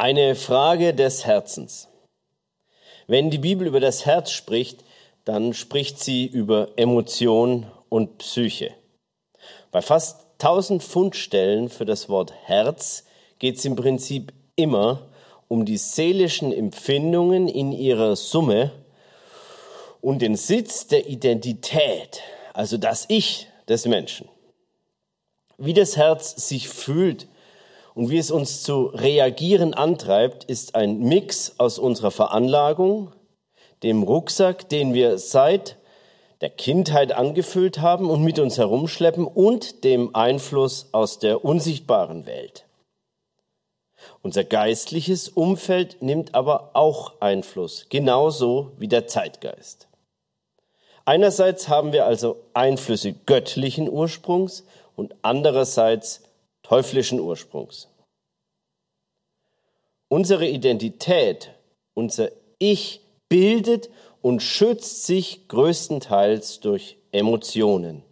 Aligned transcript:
Eine 0.00 0.36
Frage 0.36 0.94
des 0.94 1.26
Herzens. 1.26 1.88
Wenn 3.08 3.30
die 3.30 3.38
Bibel 3.38 3.66
über 3.66 3.80
das 3.80 4.06
Herz 4.06 4.30
spricht, 4.30 4.84
dann 5.24 5.54
spricht 5.54 5.98
sie 5.98 6.24
über 6.24 6.68
Emotion 6.76 7.66
und 7.88 8.18
Psyche. 8.18 8.70
Bei 9.72 9.82
fast 9.82 10.24
1000 10.34 10.84
Fundstellen 10.84 11.68
für 11.68 11.84
das 11.84 12.08
Wort 12.08 12.32
Herz 12.44 13.06
geht 13.40 13.56
es 13.56 13.64
im 13.64 13.74
Prinzip 13.74 14.32
immer 14.54 15.08
um 15.48 15.64
die 15.64 15.78
seelischen 15.78 16.52
Empfindungen 16.52 17.48
in 17.48 17.72
ihrer 17.72 18.14
Summe 18.14 18.70
und 20.00 20.22
den 20.22 20.36
Sitz 20.36 20.86
der 20.86 21.08
Identität, 21.08 22.22
also 22.54 22.76
das 22.76 23.06
Ich 23.08 23.48
des 23.66 23.84
Menschen. 23.84 24.28
Wie 25.56 25.74
das 25.74 25.96
Herz 25.96 26.46
sich 26.46 26.68
fühlt 26.68 27.26
und 27.98 28.10
wie 28.10 28.18
es 28.18 28.30
uns 28.30 28.62
zu 28.62 28.84
reagieren 28.94 29.74
antreibt, 29.74 30.44
ist 30.44 30.76
ein 30.76 31.00
Mix 31.00 31.56
aus 31.58 31.80
unserer 31.80 32.12
Veranlagung, 32.12 33.12
dem 33.82 34.04
Rucksack, 34.04 34.68
den 34.68 34.94
wir 34.94 35.18
seit 35.18 35.78
der 36.40 36.50
Kindheit 36.50 37.10
angefüllt 37.10 37.80
haben 37.80 38.08
und 38.08 38.22
mit 38.22 38.38
uns 38.38 38.56
herumschleppen 38.56 39.26
und 39.26 39.82
dem 39.82 40.14
Einfluss 40.14 40.90
aus 40.92 41.18
der 41.18 41.44
unsichtbaren 41.44 42.24
Welt. 42.26 42.66
Unser 44.22 44.44
geistliches 44.44 45.28
Umfeld 45.28 46.00
nimmt 46.00 46.36
aber 46.36 46.70
auch 46.74 47.14
Einfluss, 47.20 47.86
genauso 47.88 48.70
wie 48.78 48.86
der 48.86 49.08
Zeitgeist. 49.08 49.88
Einerseits 51.04 51.68
haben 51.68 51.92
wir 51.92 52.06
also 52.06 52.36
Einflüsse 52.54 53.12
göttlichen 53.12 53.90
Ursprungs 53.90 54.64
und 54.94 55.16
andererseits 55.22 56.22
teuflischen 56.68 57.18
Ursprungs. 57.18 57.88
Unsere 60.08 60.46
Identität, 60.46 61.54
unser 61.94 62.30
Ich 62.58 63.00
bildet 63.28 63.88
und 64.20 64.42
schützt 64.42 65.06
sich 65.06 65.48
größtenteils 65.48 66.60
durch 66.60 66.98
Emotionen. 67.10 68.02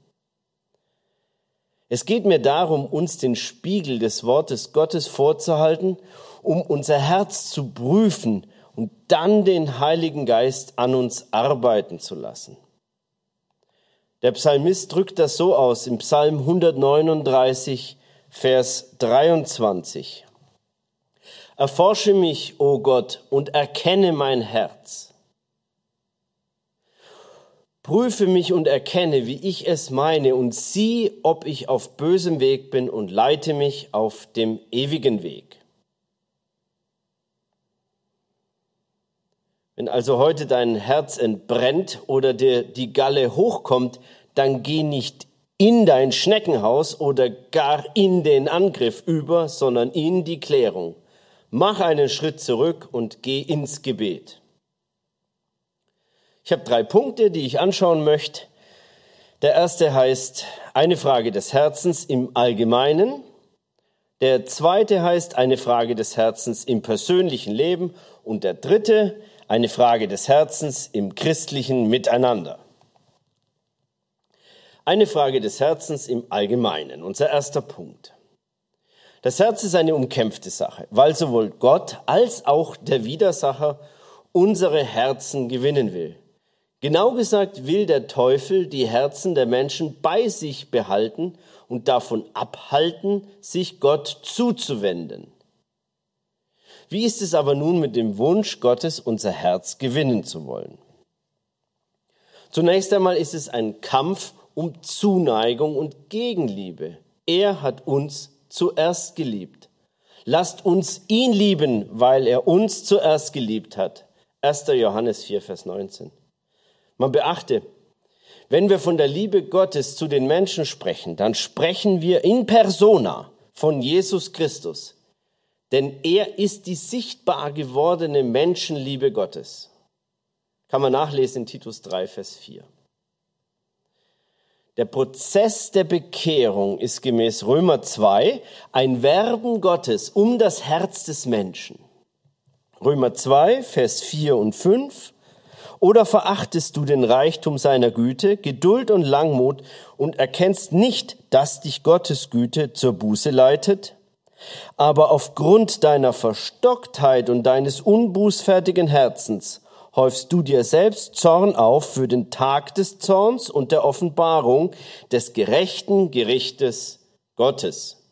Es 1.88 2.06
geht 2.06 2.24
mir 2.24 2.40
darum, 2.40 2.86
uns 2.86 3.18
den 3.18 3.36
Spiegel 3.36 3.98
des 3.98 4.24
Wortes 4.24 4.72
Gottes 4.72 5.06
vorzuhalten, 5.06 5.98
um 6.42 6.62
unser 6.62 6.98
Herz 6.98 7.50
zu 7.50 7.70
prüfen 7.70 8.46
und 8.74 8.90
dann 9.08 9.44
den 9.44 9.78
Heiligen 9.80 10.24
Geist 10.24 10.78
an 10.78 10.94
uns 10.94 11.32
arbeiten 11.32 11.98
zu 11.98 12.14
lassen. 12.14 12.56
Der 14.22 14.32
Psalmist 14.32 14.92
drückt 14.94 15.18
das 15.18 15.36
so 15.36 15.54
aus 15.54 15.86
im 15.86 15.98
Psalm 15.98 16.38
139, 16.38 17.98
Vers 18.38 18.98
23. 18.98 20.26
Erforsche 21.56 22.12
mich, 22.12 22.60
o 22.60 22.74
oh 22.74 22.78
Gott, 22.80 23.24
und 23.30 23.54
erkenne 23.54 24.12
mein 24.12 24.42
Herz. 24.42 25.14
Prüfe 27.82 28.26
mich 28.26 28.52
und 28.52 28.66
erkenne, 28.66 29.26
wie 29.26 29.38
ich 29.38 29.66
es 29.66 29.88
meine, 29.88 30.34
und 30.34 30.54
sieh, 30.54 31.18
ob 31.22 31.46
ich 31.46 31.70
auf 31.70 31.96
bösem 31.96 32.38
Weg 32.38 32.70
bin, 32.70 32.90
und 32.90 33.10
leite 33.10 33.54
mich 33.54 33.88
auf 33.92 34.26
dem 34.26 34.60
ewigen 34.70 35.22
Weg. 35.22 35.56
Wenn 39.76 39.88
also 39.88 40.18
heute 40.18 40.44
dein 40.44 40.76
Herz 40.76 41.16
entbrennt 41.16 42.02
oder 42.06 42.34
dir 42.34 42.64
die 42.64 42.92
Galle 42.92 43.34
hochkommt, 43.34 43.98
dann 44.34 44.62
geh 44.62 44.82
nicht 44.82 45.26
in 45.58 45.86
dein 45.86 46.12
Schneckenhaus 46.12 47.00
oder 47.00 47.30
gar 47.30 47.84
in 47.94 48.22
den 48.22 48.48
Angriff 48.48 49.02
über, 49.06 49.48
sondern 49.48 49.90
in 49.90 50.24
die 50.24 50.40
Klärung. 50.40 50.96
Mach 51.50 51.80
einen 51.80 52.08
Schritt 52.08 52.40
zurück 52.40 52.88
und 52.92 53.22
geh 53.22 53.40
ins 53.40 53.82
Gebet. 53.82 54.40
Ich 56.44 56.52
habe 56.52 56.62
drei 56.64 56.82
Punkte, 56.82 57.30
die 57.30 57.46
ich 57.46 57.58
anschauen 57.58 58.04
möchte. 58.04 58.42
Der 59.42 59.54
erste 59.54 59.94
heißt 59.94 60.44
eine 60.74 60.96
Frage 60.96 61.32
des 61.32 61.52
Herzens 61.52 62.04
im 62.04 62.30
Allgemeinen. 62.34 63.22
Der 64.20 64.46
zweite 64.46 65.02
heißt 65.02 65.36
eine 65.36 65.56
Frage 65.56 65.94
des 65.94 66.16
Herzens 66.16 66.64
im 66.64 66.82
persönlichen 66.82 67.52
Leben. 67.52 67.94
Und 68.24 68.44
der 68.44 68.54
dritte 68.54 69.20
eine 69.48 69.68
Frage 69.68 70.08
des 70.08 70.28
Herzens 70.28 70.88
im 70.92 71.14
christlichen 71.14 71.88
Miteinander. 71.88 72.58
Eine 74.88 75.08
Frage 75.08 75.40
des 75.40 75.58
Herzens 75.58 76.06
im 76.06 76.26
Allgemeinen. 76.28 77.02
Unser 77.02 77.28
erster 77.28 77.60
Punkt. 77.60 78.14
Das 79.22 79.40
Herz 79.40 79.64
ist 79.64 79.74
eine 79.74 79.96
umkämpfte 79.96 80.48
Sache, 80.48 80.86
weil 80.92 81.16
sowohl 81.16 81.50
Gott 81.50 81.98
als 82.06 82.46
auch 82.46 82.76
der 82.76 83.02
Widersacher 83.02 83.80
unsere 84.30 84.84
Herzen 84.84 85.48
gewinnen 85.48 85.92
will. 85.92 86.14
Genau 86.78 87.14
gesagt 87.14 87.66
will 87.66 87.86
der 87.86 88.06
Teufel 88.06 88.68
die 88.68 88.86
Herzen 88.86 89.34
der 89.34 89.46
Menschen 89.46 90.00
bei 90.02 90.28
sich 90.28 90.70
behalten 90.70 91.36
und 91.66 91.88
davon 91.88 92.24
abhalten, 92.32 93.26
sich 93.40 93.80
Gott 93.80 94.20
zuzuwenden. 94.22 95.32
Wie 96.88 97.04
ist 97.04 97.22
es 97.22 97.34
aber 97.34 97.56
nun 97.56 97.80
mit 97.80 97.96
dem 97.96 98.18
Wunsch 98.18 98.60
Gottes, 98.60 99.00
unser 99.00 99.32
Herz 99.32 99.78
gewinnen 99.78 100.22
zu 100.22 100.46
wollen? 100.46 100.78
Zunächst 102.52 102.92
einmal 102.92 103.16
ist 103.16 103.34
es 103.34 103.48
ein 103.48 103.80
Kampf 103.80 104.32
um 104.56 104.82
Zuneigung 104.82 105.76
und 105.76 106.08
Gegenliebe. 106.08 106.96
Er 107.26 107.60
hat 107.60 107.86
uns 107.86 108.40
zuerst 108.48 109.14
geliebt. 109.14 109.68
Lasst 110.24 110.64
uns 110.64 111.02
ihn 111.08 111.32
lieben, 111.32 111.88
weil 111.92 112.26
er 112.26 112.48
uns 112.48 112.84
zuerst 112.84 113.34
geliebt 113.34 113.76
hat. 113.76 114.06
1. 114.40 114.66
Johannes 114.68 115.24
4, 115.24 115.42
Vers 115.42 115.66
19. 115.66 116.10
Man 116.96 117.12
beachte, 117.12 117.62
wenn 118.48 118.70
wir 118.70 118.78
von 118.78 118.96
der 118.96 119.08
Liebe 119.08 119.42
Gottes 119.42 119.94
zu 119.94 120.08
den 120.08 120.26
Menschen 120.26 120.64
sprechen, 120.64 121.16
dann 121.16 121.34
sprechen 121.34 122.00
wir 122.00 122.24
in 122.24 122.46
persona 122.46 123.30
von 123.52 123.82
Jesus 123.82 124.32
Christus. 124.32 124.94
Denn 125.70 126.00
er 126.02 126.38
ist 126.38 126.66
die 126.66 126.76
sichtbar 126.76 127.52
gewordene 127.52 128.22
Menschenliebe 128.22 129.12
Gottes. 129.12 129.70
Kann 130.68 130.80
man 130.80 130.92
nachlesen 130.92 131.42
in 131.42 131.46
Titus 131.46 131.82
3, 131.82 132.06
Vers 132.06 132.36
4. 132.36 132.64
Der 134.76 134.84
Prozess 134.84 135.70
der 135.70 135.84
Bekehrung 135.84 136.78
ist 136.78 137.00
gemäß 137.00 137.46
Römer 137.46 137.80
2 137.80 138.42
ein 138.72 139.02
Werben 139.02 139.62
Gottes 139.62 140.10
um 140.10 140.38
das 140.38 140.64
Herz 140.64 141.04
des 141.04 141.24
Menschen. 141.24 141.78
Römer 142.84 143.14
2, 143.14 143.62
Vers 143.62 144.02
4 144.02 144.36
und 144.36 144.54
5. 144.54 145.14
Oder 145.80 146.04
verachtest 146.04 146.76
du 146.76 146.84
den 146.84 147.04
Reichtum 147.04 147.56
seiner 147.56 147.90
Güte, 147.90 148.36
Geduld 148.36 148.90
und 148.90 149.02
Langmut 149.02 149.62
und 149.96 150.18
erkennst 150.18 150.72
nicht, 150.72 151.16
dass 151.30 151.62
dich 151.62 151.82
Gottes 151.82 152.28
Güte 152.28 152.74
zur 152.74 152.92
Buße 152.92 153.30
leitet? 153.30 153.94
Aber 154.76 155.10
aufgrund 155.10 155.84
deiner 155.84 156.12
Verstocktheit 156.12 157.30
und 157.30 157.44
deines 157.44 157.80
unbußfertigen 157.80 158.88
Herzens 158.88 159.62
häufst 159.96 160.32
du 160.32 160.42
dir 160.42 160.62
selbst 160.62 161.16
Zorn 161.16 161.56
auf 161.56 161.94
für 161.94 162.06
den 162.06 162.30
Tag 162.30 162.74
des 162.74 162.98
Zorns 162.98 163.48
und 163.48 163.72
der 163.72 163.84
Offenbarung 163.84 164.72
des 165.10 165.32
gerechten 165.32 166.10
Gerichtes 166.10 167.00
Gottes. 167.34 168.02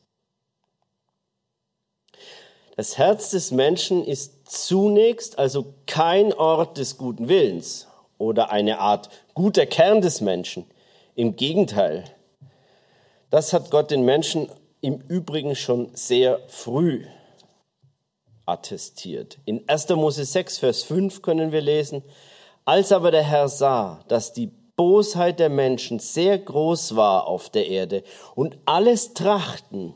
Das 2.77 2.99
Herz 2.99 3.31
des 3.31 3.53
Menschen 3.53 4.05
ist 4.05 4.51
zunächst 4.51 5.39
also 5.39 5.75
kein 5.87 6.33
Ort 6.33 6.79
des 6.79 6.99
guten 6.99 7.29
Willens 7.29 7.87
oder 8.19 8.51
eine 8.51 8.81
Art 8.81 9.11
guter 9.35 9.67
Kern 9.67 10.01
des 10.01 10.21
Menschen. 10.21 10.65
Im 11.15 11.37
Gegenteil, 11.37 12.05
das 13.31 13.53
hat 13.53 13.71
Gott 13.71 13.91
den 13.91 14.05
Menschen 14.05 14.49
im 14.81 15.01
Übrigen 15.09 15.55
schon 15.55 15.95
sehr 15.95 16.41
früh 16.49 17.05
attestiert. 18.47 19.39
In 19.45 19.69
1. 19.69 19.89
Mose 19.91 20.25
6, 20.25 20.59
Vers 20.59 20.83
5 20.83 21.23
können 21.23 21.53
wir 21.53 21.61
lesen, 21.61 22.03
als 22.65 22.93
aber 22.93 23.11
der 23.11 23.23
Herr 23.23 23.49
sah, 23.49 24.01
dass 24.09 24.33
die 24.33 24.51
Bosheit 24.77 25.39
der 25.39 25.51
Menschen 25.51 25.99
sehr 25.99 26.39
groß 26.39 26.97
war 26.97 27.27
auf 27.27 27.49
der 27.49 27.69
Erde 27.69 28.03
und 28.35 28.59
alles 28.65 29.15
Trachten 29.15 29.95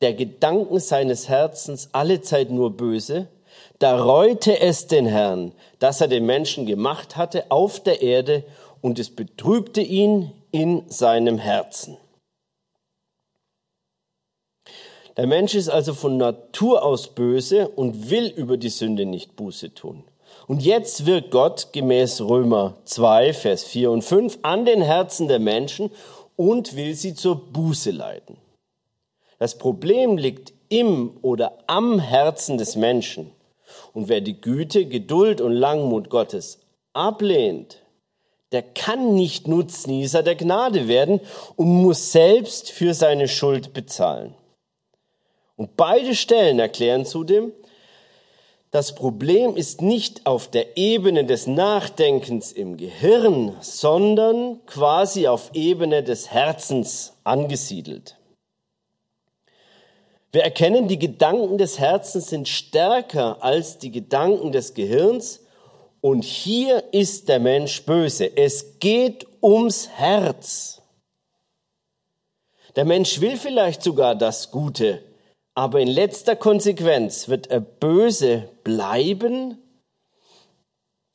der 0.00 0.14
Gedanken 0.14 0.80
seines 0.80 1.28
Herzens 1.28 1.88
allezeit 1.92 2.50
nur 2.50 2.76
böse, 2.76 3.28
da 3.78 4.00
reute 4.02 4.60
es 4.60 4.86
den 4.86 5.06
Herrn, 5.06 5.52
dass 5.78 6.00
er 6.00 6.08
den 6.08 6.26
Menschen 6.26 6.66
gemacht 6.66 7.16
hatte 7.16 7.50
auf 7.50 7.80
der 7.80 8.02
Erde 8.02 8.44
und 8.80 8.98
es 8.98 9.10
betrübte 9.10 9.80
ihn 9.80 10.32
in 10.50 10.84
seinem 10.88 11.38
Herzen. 11.38 11.96
Der 15.16 15.26
Mensch 15.26 15.54
ist 15.54 15.68
also 15.68 15.92
von 15.92 16.16
Natur 16.16 16.82
aus 16.82 17.08
böse 17.08 17.68
und 17.68 18.10
will 18.10 18.28
über 18.28 18.56
die 18.56 18.70
Sünde 18.70 19.04
nicht 19.04 19.36
Buße 19.36 19.74
tun. 19.74 20.04
Und 20.46 20.62
jetzt 20.62 21.04
wirkt 21.04 21.30
Gott 21.30 21.68
gemäß 21.72 22.22
Römer 22.22 22.78
2, 22.84 23.34
Vers 23.34 23.64
4 23.64 23.90
und 23.90 24.02
5 24.02 24.38
an 24.42 24.64
den 24.64 24.80
Herzen 24.80 25.28
der 25.28 25.38
Menschen 25.38 25.90
und 26.36 26.76
will 26.76 26.94
sie 26.94 27.14
zur 27.14 27.36
Buße 27.52 27.90
leiten. 27.90 28.38
Das 29.38 29.58
Problem 29.58 30.16
liegt 30.16 30.54
im 30.70 31.18
oder 31.20 31.58
am 31.66 31.98
Herzen 31.98 32.56
des 32.56 32.76
Menschen. 32.76 33.32
Und 33.92 34.08
wer 34.08 34.22
die 34.22 34.40
Güte, 34.40 34.86
Geduld 34.86 35.42
und 35.42 35.52
Langmut 35.52 36.08
Gottes 36.08 36.60
ablehnt, 36.94 37.82
der 38.52 38.62
kann 38.62 39.14
nicht 39.14 39.46
Nutznießer 39.46 40.22
der 40.22 40.36
Gnade 40.36 40.88
werden 40.88 41.20
und 41.56 41.68
muss 41.68 42.12
selbst 42.12 42.70
für 42.70 42.94
seine 42.94 43.28
Schuld 43.28 43.74
bezahlen. 43.74 44.34
Und 45.62 45.76
beide 45.76 46.16
Stellen 46.16 46.58
erklären 46.58 47.06
zudem, 47.06 47.52
das 48.72 48.96
Problem 48.96 49.54
ist 49.54 49.80
nicht 49.80 50.26
auf 50.26 50.48
der 50.48 50.76
Ebene 50.76 51.24
des 51.24 51.46
Nachdenkens 51.46 52.50
im 52.50 52.76
Gehirn, 52.76 53.54
sondern 53.60 54.58
quasi 54.66 55.28
auf 55.28 55.52
Ebene 55.54 56.02
des 56.02 56.32
Herzens 56.32 57.12
angesiedelt. 57.22 58.16
Wir 60.32 60.42
erkennen, 60.42 60.88
die 60.88 60.98
Gedanken 60.98 61.58
des 61.58 61.78
Herzens 61.78 62.30
sind 62.30 62.48
stärker 62.48 63.40
als 63.40 63.78
die 63.78 63.92
Gedanken 63.92 64.50
des 64.50 64.74
Gehirns 64.74 65.44
und 66.00 66.24
hier 66.24 66.82
ist 66.90 67.28
der 67.28 67.38
Mensch 67.38 67.84
böse. 67.84 68.36
Es 68.36 68.80
geht 68.80 69.28
ums 69.40 69.90
Herz. 69.90 70.82
Der 72.74 72.84
Mensch 72.84 73.20
will 73.20 73.36
vielleicht 73.36 73.84
sogar 73.84 74.16
das 74.16 74.50
Gute, 74.50 75.11
aber 75.54 75.80
in 75.80 75.88
letzter 75.88 76.36
Konsequenz 76.36 77.28
wird 77.28 77.48
er 77.48 77.60
böse 77.60 78.48
bleiben, 78.64 79.58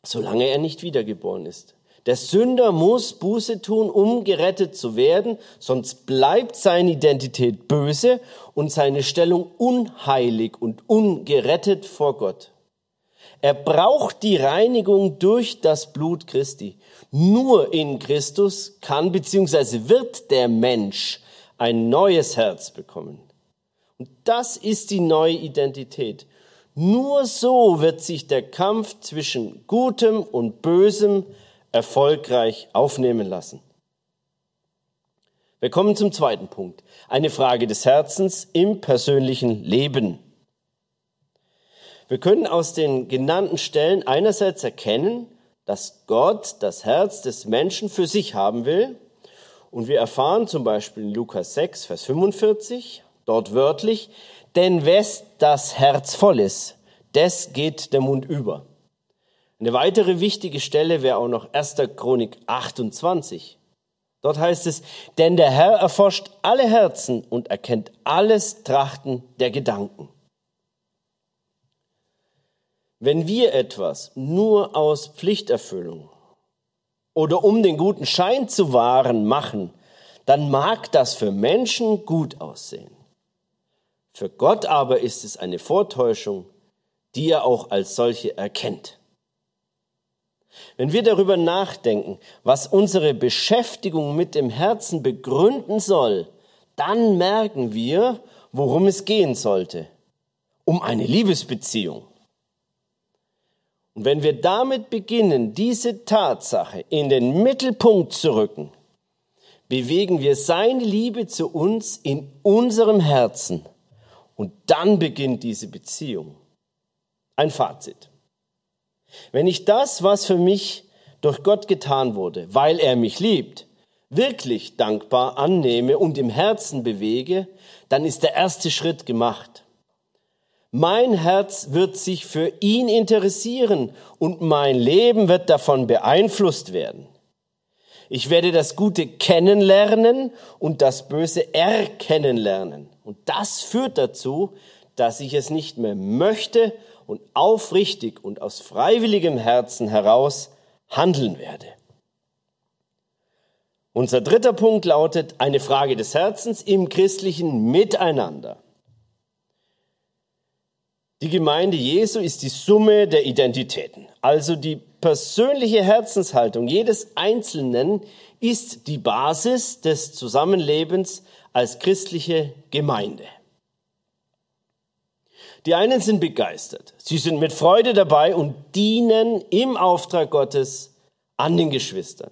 solange 0.05 0.47
er 0.47 0.57
nicht 0.57 0.83
wiedergeboren 0.83 1.45
ist. 1.45 1.75
Der 2.05 2.15
Sünder 2.15 2.71
muss 2.71 3.13
Buße 3.13 3.61
tun, 3.61 3.89
um 3.89 4.23
gerettet 4.23 4.77
zu 4.77 4.95
werden, 4.95 5.37
sonst 5.59 6.05
bleibt 6.05 6.55
seine 6.55 6.91
Identität 6.91 7.67
böse 7.67 8.21
und 8.53 8.71
seine 8.71 9.03
Stellung 9.03 9.51
unheilig 9.57 10.61
und 10.61 10.87
ungerettet 10.87 11.85
vor 11.85 12.17
Gott. 12.17 12.51
Er 13.41 13.53
braucht 13.53 14.23
die 14.23 14.37
Reinigung 14.37 15.19
durch 15.19 15.59
das 15.59 15.91
Blut 15.91 16.27
Christi. 16.27 16.77
Nur 17.11 17.73
in 17.73 17.99
Christus 17.99 18.77
kann 18.79 19.11
bzw. 19.11 19.89
wird 19.89 20.31
der 20.31 20.47
Mensch 20.47 21.19
ein 21.57 21.89
neues 21.89 22.37
Herz 22.37 22.71
bekommen. 22.71 23.26
Und 23.97 24.09
das 24.23 24.57
ist 24.57 24.91
die 24.91 24.99
neue 24.99 25.33
Identität. 25.33 26.27
Nur 26.75 27.25
so 27.25 27.81
wird 27.81 28.01
sich 28.01 28.27
der 28.27 28.43
Kampf 28.43 28.99
zwischen 28.99 29.65
Gutem 29.65 30.21
und 30.21 30.61
Bösem 30.61 31.25
erfolgreich 31.71 32.69
aufnehmen 32.73 33.27
lassen. 33.27 33.61
Wir 35.59 35.71
kommen 35.71 35.95
zum 35.95 36.11
zweiten 36.11 36.49
Punkt. 36.49 36.83
Eine 37.09 37.31
Frage 37.31 37.65
des 37.65 37.83
Herzens 37.83 38.47
im 38.53 38.79
persönlichen 38.79 39.63
Leben. 39.63 40.19
Wir 42.07 42.19
können 42.19 42.45
aus 42.45 42.73
den 42.73 43.07
genannten 43.07 43.57
Stellen 43.57 44.05
einerseits 44.05 44.63
erkennen, 44.63 45.25
dass 45.65 46.03
Gott 46.05 46.57
das 46.59 46.85
Herz 46.85 47.23
des 47.23 47.45
Menschen 47.45 47.89
für 47.89 48.05
sich 48.05 48.35
haben 48.35 48.65
will. 48.65 48.97
Und 49.71 49.87
wir 49.87 49.97
erfahren 49.97 50.47
zum 50.47 50.63
Beispiel 50.63 51.03
in 51.03 51.13
Lukas 51.13 51.55
6, 51.55 51.85
Vers 51.85 52.03
45, 52.03 53.03
dort 53.27 53.53
wörtlich, 53.53 54.09
denn 54.55 54.85
wes 54.85 55.23
das 55.37 55.77
Herz 55.77 56.15
voll 56.15 56.39
ist, 56.39 56.77
des 57.13 57.53
geht 57.53 57.93
der 57.93 58.01
Mund 58.01 58.25
über. 58.25 58.65
Eine 59.59 59.73
weitere 59.73 60.19
wichtige 60.19 60.59
Stelle 60.59 61.01
wäre 61.01 61.17
auch 61.17 61.27
noch 61.27 61.53
1. 61.53 61.75
Chronik 61.95 62.37
28. 62.45 63.57
Dort 64.21 64.37
heißt 64.37 64.67
es, 64.67 64.81
denn 65.17 65.37
der 65.37 65.51
Herr 65.51 65.73
erforscht 65.73 66.31
alle 66.41 66.67
Herzen 66.67 67.23
und 67.23 67.49
erkennt 67.49 67.91
alles 68.03 68.63
Trachten 68.63 69.23
der 69.39 69.51
Gedanken. 69.51 70.09
Wenn 72.99 73.27
wir 73.27 73.53
etwas 73.53 74.11
nur 74.15 74.75
aus 74.75 75.07
Pflichterfüllung 75.07 76.09
oder 77.13 77.43
um 77.43 77.61
den 77.61 77.77
guten 77.77 78.07
Schein 78.07 78.49
zu 78.49 78.73
wahren 78.73 79.25
machen, 79.25 79.71
dann 80.25 80.49
mag 80.49 80.91
das 80.91 81.13
für 81.13 81.31
Menschen 81.31 82.05
gut 82.05 82.41
aussehen. 82.41 82.96
Für 84.17 84.29
Gott 84.29 84.65
aber 84.65 85.01
ist 85.01 85.23
es 85.23 85.37
eine 85.37 85.59
Vortäuschung, 85.59 86.45
die 87.13 87.29
er 87.29 87.43
auch 87.43 87.69
als 87.69 87.95
solche 87.95 88.35
erkennt. 88.35 88.97
Wenn 90.75 90.91
wir 90.91 91.03
darüber 91.03 91.37
nachdenken, 91.37 92.17
was 92.43 92.65
unsere 92.65 93.13
Beschäftigung 93.13 94.15
mit 94.15 94.33
dem 94.33 94.49
Herzen 94.49 95.03
begründen 95.03 95.79
soll, 95.79 96.27
dann 96.75 97.19
merken 97.19 97.75
wir, 97.75 98.19
worum 98.51 98.87
es 98.87 99.05
gehen 99.05 99.35
sollte. 99.35 99.85
Um 100.65 100.81
eine 100.81 101.05
Liebesbeziehung. 101.05 102.07
Und 103.93 104.05
wenn 104.05 104.23
wir 104.23 104.41
damit 104.41 104.89
beginnen, 104.89 105.53
diese 105.53 106.05
Tatsache 106.05 106.85
in 106.89 107.09
den 107.09 107.43
Mittelpunkt 107.43 108.13
zu 108.13 108.33
rücken, 108.33 108.71
bewegen 109.69 110.21
wir 110.21 110.35
seine 110.35 110.83
Liebe 110.83 111.27
zu 111.27 111.47
uns 111.53 111.97
in 111.97 112.31
unserem 112.41 112.99
Herzen 112.99 113.63
und 114.37 114.53
dann 114.67 114.99
beginnt 114.99 115.43
diese 115.43 115.67
Beziehung. 115.67 116.37
Ein 117.35 117.51
Fazit. 117.51 118.09
Wenn 119.31 119.47
ich 119.47 119.65
das, 119.65 120.03
was 120.03 120.25
für 120.25 120.37
mich 120.37 120.85
durch 121.21 121.43
Gott 121.43 121.67
getan 121.67 122.15
wurde, 122.15 122.47
weil 122.53 122.79
er 122.79 122.95
mich 122.95 123.19
liebt, 123.19 123.67
wirklich 124.09 124.77
dankbar 124.77 125.37
annehme 125.37 125.97
und 125.97 126.17
im 126.17 126.29
Herzen 126.29 126.83
bewege, 126.83 127.47
dann 127.89 128.05
ist 128.05 128.23
der 128.23 128.35
erste 128.35 128.71
Schritt 128.71 129.05
gemacht. 129.05 129.63
Mein 130.71 131.13
Herz 131.13 131.69
wird 131.71 131.97
sich 131.97 132.25
für 132.25 132.51
ihn 132.59 132.87
interessieren 132.87 133.93
und 134.19 134.41
mein 134.41 134.75
Leben 134.75 135.27
wird 135.27 135.49
davon 135.49 135.87
beeinflusst 135.87 136.73
werden. 136.73 137.07
Ich 138.09 138.29
werde 138.29 138.51
das 138.51 138.75
Gute 138.75 139.07
kennenlernen 139.07 140.31
und 140.59 140.81
das 140.81 141.07
Böse 141.07 141.53
erkennen 141.53 142.37
lernen. 142.37 142.89
Und 143.03 143.17
das 143.25 143.61
führt 143.61 143.97
dazu, 143.97 144.53
dass 144.95 145.19
ich 145.19 145.33
es 145.33 145.49
nicht 145.49 145.77
mehr 145.77 145.95
möchte 145.95 146.73
und 147.05 147.21
aufrichtig 147.33 148.23
und 148.23 148.41
aus 148.41 148.59
freiwilligem 148.59 149.37
Herzen 149.37 149.87
heraus 149.87 150.51
handeln 150.89 151.37
werde. 151.37 151.67
Unser 153.93 154.21
dritter 154.21 154.53
Punkt 154.53 154.85
lautet 154.85 155.35
eine 155.39 155.59
Frage 155.59 155.95
des 155.95 156.13
Herzens 156.13 156.61
im 156.61 156.87
christlichen 156.87 157.71
Miteinander. 157.71 158.57
Die 161.23 161.29
Gemeinde 161.29 161.77
Jesu 161.77 162.19
ist 162.19 162.43
die 162.43 162.49
Summe 162.49 163.07
der 163.07 163.25
Identitäten. 163.25 164.07
Also 164.21 164.55
die 164.55 164.75
persönliche 164.75 165.83
Herzenshaltung 165.83 166.67
jedes 166.67 167.15
Einzelnen 167.15 168.01
ist 168.39 168.87
die 168.87 168.99
Basis 168.99 169.81
des 169.81 170.13
Zusammenlebens 170.13 171.23
als 171.53 171.79
christliche 171.79 172.53
Gemeinde. 172.69 173.23
Die 175.65 175.73
einen 175.73 176.01
sind 176.01 176.19
begeistert, 176.19 176.93
sie 176.97 177.17
sind 177.17 177.39
mit 177.39 177.51
Freude 177.51 177.93
dabei 177.93 178.35
und 178.35 178.53
dienen 178.75 179.41
im 179.49 179.75
Auftrag 179.75 180.29
Gottes 180.29 180.93
an 181.35 181.57
den 181.57 181.71
Geschwistern. 181.71 182.31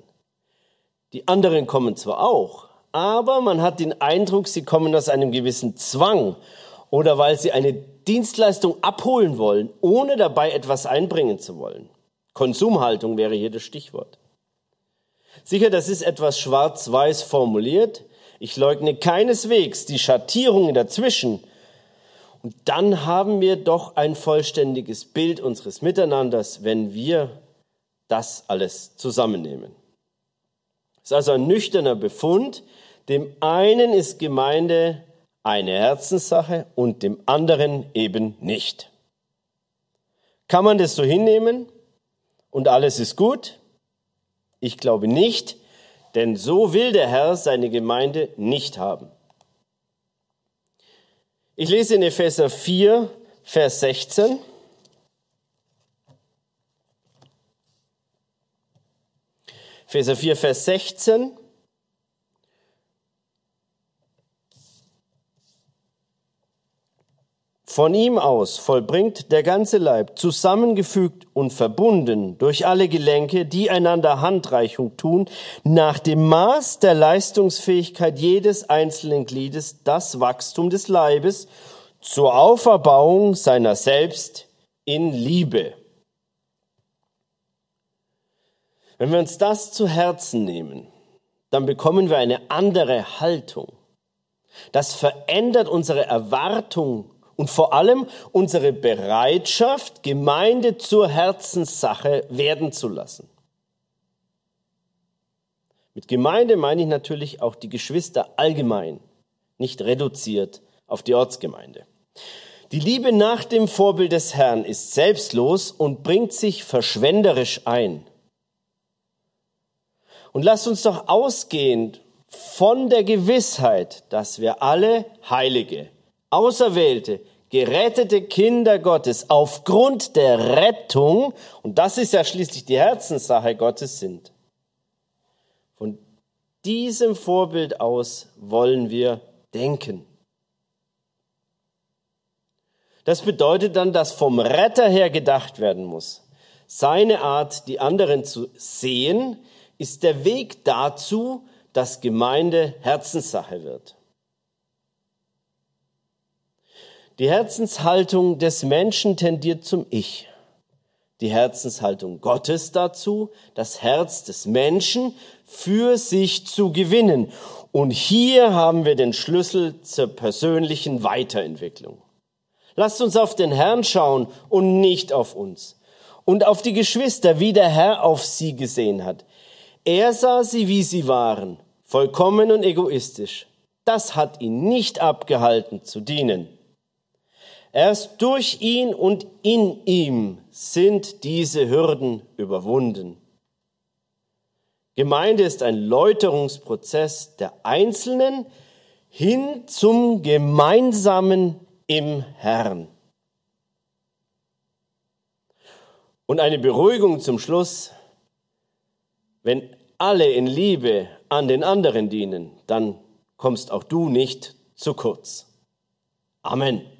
Die 1.11 1.27
anderen 1.27 1.65
kommen 1.65 1.95
zwar 1.95 2.23
auch, 2.23 2.69
aber 2.91 3.41
man 3.41 3.61
hat 3.61 3.79
den 3.79 3.99
Eindruck, 3.99 4.47
sie 4.47 4.63
kommen 4.63 4.95
aus 4.95 5.09
einem 5.09 5.31
gewissen 5.31 5.75
Zwang 5.75 6.35
oder 6.91 7.17
weil 7.17 7.37
sie 7.37 7.51
eine 7.51 7.83
Dienstleistung 8.07 8.77
abholen 8.83 9.37
wollen, 9.37 9.69
ohne 9.81 10.15
dabei 10.17 10.51
etwas 10.51 10.85
einbringen 10.85 11.39
zu 11.39 11.57
wollen. 11.57 11.89
Konsumhaltung 12.33 13.17
wäre 13.17 13.35
hier 13.35 13.49
das 13.49 13.63
Stichwort. 13.63 14.19
Sicher, 15.43 15.69
das 15.69 15.89
ist 15.89 16.01
etwas 16.01 16.39
schwarz-weiß 16.39 17.23
formuliert, 17.23 18.03
ich 18.39 18.57
leugne 18.57 18.95
keineswegs 18.95 19.85
die 19.85 19.99
Schattierungen 19.99 20.73
dazwischen. 20.73 21.43
Und 22.43 22.55
dann 22.65 23.05
haben 23.05 23.41
wir 23.41 23.55
doch 23.55 23.95
ein 23.95 24.15
vollständiges 24.15 25.05
Bild 25.05 25.39
unseres 25.39 25.81
Miteinanders, 25.81 26.63
wenn 26.63 26.93
wir 26.93 27.41
das 28.07 28.43
alles 28.47 28.97
zusammennehmen. 28.97 29.71
Es 30.97 31.11
ist 31.11 31.13
also 31.13 31.31
ein 31.31 31.47
nüchterner 31.47 31.95
Befund. 31.95 32.63
Dem 33.09 33.35
einen 33.39 33.93
ist 33.93 34.19
Gemeinde 34.19 35.03
eine 35.45 35.77
Herzenssache 35.77 36.65
und 36.73 37.03
dem 37.03 37.21
anderen 37.27 37.85
eben 37.93 38.35
nicht. 38.41 38.91
Kann 40.47 40.65
man 40.65 40.79
das 40.79 40.95
so 40.95 41.03
hinnehmen 41.03 41.67
und 42.49 42.67
alles 42.67 42.99
ist 42.99 43.15
gut? 43.15 43.59
Ich 44.59 44.79
glaube 44.79 45.07
nicht, 45.07 45.57
denn 46.15 46.35
so 46.35 46.73
will 46.73 46.91
der 46.93 47.07
Herr 47.07 47.35
seine 47.35 47.69
Gemeinde 47.69 48.29
nicht 48.37 48.79
haben. 48.79 49.11
Ich 51.55 51.69
lese 51.69 51.93
in 51.93 52.01
Epheser 52.01 52.49
4, 52.49 53.11
Vers 53.43 53.81
16. 53.81 54.39
Epheser 59.87 60.15
4, 60.15 60.35
Vers 60.35 60.65
16. 60.65 61.37
Von 67.75 67.93
ihm 67.93 68.17
aus 68.17 68.57
vollbringt 68.57 69.33
der 69.33 69.43
ganze 69.43 69.79
Leib, 69.79 70.17
zusammengefügt 70.17 71.27
und 71.33 71.51
verbunden 71.51 72.37
durch 72.37 72.65
alle 72.65 72.87
Gelenke, 72.87 73.45
die 73.45 73.69
einander 73.69 74.21
Handreichung 74.21 74.95
tun, 74.95 75.25
nach 75.65 75.99
dem 75.99 76.25
Maß 76.25 76.79
der 76.79 76.93
Leistungsfähigkeit 76.93 78.17
jedes 78.17 78.69
einzelnen 78.69 79.25
Gliedes 79.25 79.83
das 79.83 80.21
Wachstum 80.21 80.69
des 80.69 80.87
Leibes 80.87 81.49
zur 81.99 82.37
Auferbauung 82.39 83.35
seiner 83.35 83.75
selbst 83.75 84.47
in 84.85 85.11
Liebe. 85.11 85.73
Wenn 88.97 89.11
wir 89.11 89.19
uns 89.19 89.37
das 89.37 89.73
zu 89.73 89.85
Herzen 89.85 90.45
nehmen, 90.45 90.87
dann 91.49 91.65
bekommen 91.65 92.09
wir 92.09 92.19
eine 92.19 92.49
andere 92.49 93.19
Haltung. 93.19 93.73
Das 94.71 94.93
verändert 94.93 95.67
unsere 95.67 96.05
Erwartung 96.05 97.11
und 97.35 97.49
vor 97.49 97.73
allem 97.73 98.07
unsere 98.31 98.73
Bereitschaft, 98.73 100.03
Gemeinde 100.03 100.77
zur 100.77 101.07
Herzenssache 101.07 102.25
werden 102.29 102.71
zu 102.71 102.89
lassen. 102.89 103.29
Mit 105.93 106.07
Gemeinde 106.07 106.57
meine 106.57 106.81
ich 106.81 106.87
natürlich 106.87 107.41
auch 107.41 107.55
die 107.55 107.69
Geschwister 107.69 108.33
allgemein, 108.35 108.99
nicht 109.57 109.81
reduziert 109.81 110.61
auf 110.87 111.03
die 111.03 111.15
Ortsgemeinde. 111.15 111.85
Die 112.71 112.79
Liebe 112.79 113.11
nach 113.11 113.43
dem 113.43 113.67
Vorbild 113.67 114.11
des 114.11 114.35
Herrn 114.35 114.65
ist 114.65 114.93
selbstlos 114.93 115.71
und 115.71 116.03
bringt 116.03 116.33
sich 116.33 116.63
verschwenderisch 116.63 117.61
ein. 117.65 118.05
Und 120.33 120.43
lasst 120.43 120.67
uns 120.67 120.81
doch 120.81 121.07
ausgehend 121.07 122.01
von 122.27 122.89
der 122.89 123.03
Gewissheit, 123.05 124.03
dass 124.09 124.39
wir 124.39 124.61
alle 124.61 125.05
Heilige, 125.29 125.89
auserwählte, 126.29 127.21
gerettete 127.49 128.23
Kinder 128.23 128.79
Gottes 128.79 129.29
aufgrund 129.29 130.15
der 130.15 130.57
Rettung, 130.57 131.33
und 131.61 131.77
das 131.77 131.97
ist 131.97 132.13
ja 132.13 132.23
schließlich 132.23 132.65
die 132.65 132.77
Herzenssache 132.77 133.55
Gottes 133.55 133.99
sind. 133.99 134.33
Von 135.75 135.97
diesem 136.65 137.15
Vorbild 137.15 137.79
aus 137.79 138.27
wollen 138.37 138.89
wir 138.89 139.21
denken. 139.53 140.05
Das 143.05 143.21
bedeutet 143.21 143.75
dann, 143.75 143.93
dass 143.93 144.11
vom 144.11 144.39
Retter 144.39 144.89
her 144.89 145.09
gedacht 145.09 145.59
werden 145.59 145.85
muss. 145.85 146.27
Seine 146.67 147.21
Art, 147.21 147.67
die 147.67 147.79
anderen 147.79 148.25
zu 148.25 148.49
sehen, 148.55 149.37
ist 149.77 150.03
der 150.03 150.25
Weg 150.25 150.65
dazu, 150.65 151.45
dass 151.71 152.01
Gemeinde 152.01 152.73
Herzenssache 152.81 153.63
wird. 153.63 153.95
Die 157.17 157.29
Herzenshaltung 157.29 158.39
des 158.39 158.63
Menschen 158.63 159.15
tendiert 159.15 159.63
zum 159.63 159.85
Ich. 159.89 160.27
Die 161.21 161.29
Herzenshaltung 161.29 162.19
Gottes 162.19 162.73
dazu, 162.73 163.29
das 163.53 163.81
Herz 163.81 164.25
des 164.25 164.45
Menschen 164.45 165.15
für 165.45 165.97
sich 165.97 166.45
zu 166.45 166.73
gewinnen. 166.73 167.31
Und 167.71 167.91
hier 167.91 168.53
haben 168.53 168.83
wir 168.83 168.95
den 168.95 169.13
Schlüssel 169.13 169.79
zur 169.81 170.07
persönlichen 170.07 171.03
Weiterentwicklung. 171.03 172.01
Lasst 172.75 173.01
uns 173.01 173.15
auf 173.15 173.33
den 173.33 173.53
Herrn 173.53 173.85
schauen 173.85 174.27
und 174.49 174.81
nicht 174.81 175.13
auf 175.13 175.35
uns. 175.35 175.79
Und 176.25 176.45
auf 176.45 176.61
die 176.61 176.73
Geschwister, 176.73 177.39
wie 177.39 177.53
der 177.53 177.69
Herr 177.69 178.03
auf 178.03 178.25
sie 178.25 178.57
gesehen 178.57 179.05
hat. 179.05 179.23
Er 179.85 180.11
sah 180.11 180.43
sie, 180.43 180.67
wie 180.67 180.83
sie 180.83 181.07
waren, 181.07 181.59
vollkommen 181.85 182.51
und 182.51 182.63
egoistisch. 182.63 183.47
Das 183.85 184.17
hat 184.17 184.41
ihn 184.41 184.67
nicht 184.67 184.99
abgehalten 184.99 185.85
zu 185.85 186.01
dienen. 186.01 186.49
Erst 187.75 188.21
durch 188.21 188.61
ihn 188.61 188.93
und 188.93 189.27
in 189.41 189.85
ihm 189.85 190.37
sind 190.49 191.25
diese 191.25 191.67
Hürden 191.67 192.21
überwunden. 192.37 193.17
Gemeinde 194.95 195.43
ist 195.43 195.61
ein 195.61 195.75
Läuterungsprozess 195.75 197.35
der 197.35 197.65
Einzelnen 197.65 198.45
hin 199.09 199.67
zum 199.67 200.23
gemeinsamen 200.23 201.59
im 201.85 202.21
Herrn. 202.21 202.87
Und 206.27 206.39
eine 206.39 206.59
Beruhigung 206.59 207.19
zum 207.19 207.39
Schluss, 207.39 207.91
wenn 209.43 209.75
alle 209.97 210.31
in 210.31 210.47
Liebe 210.47 211.09
an 211.27 211.49
den 211.49 211.61
anderen 211.61 212.07
dienen, 212.07 212.51
dann 212.67 212.97
kommst 213.35 213.69
auch 213.69 213.83
du 213.83 214.07
nicht 214.07 214.55
zu 214.75 214.93
kurz. 214.93 215.47
Amen. 216.41 216.94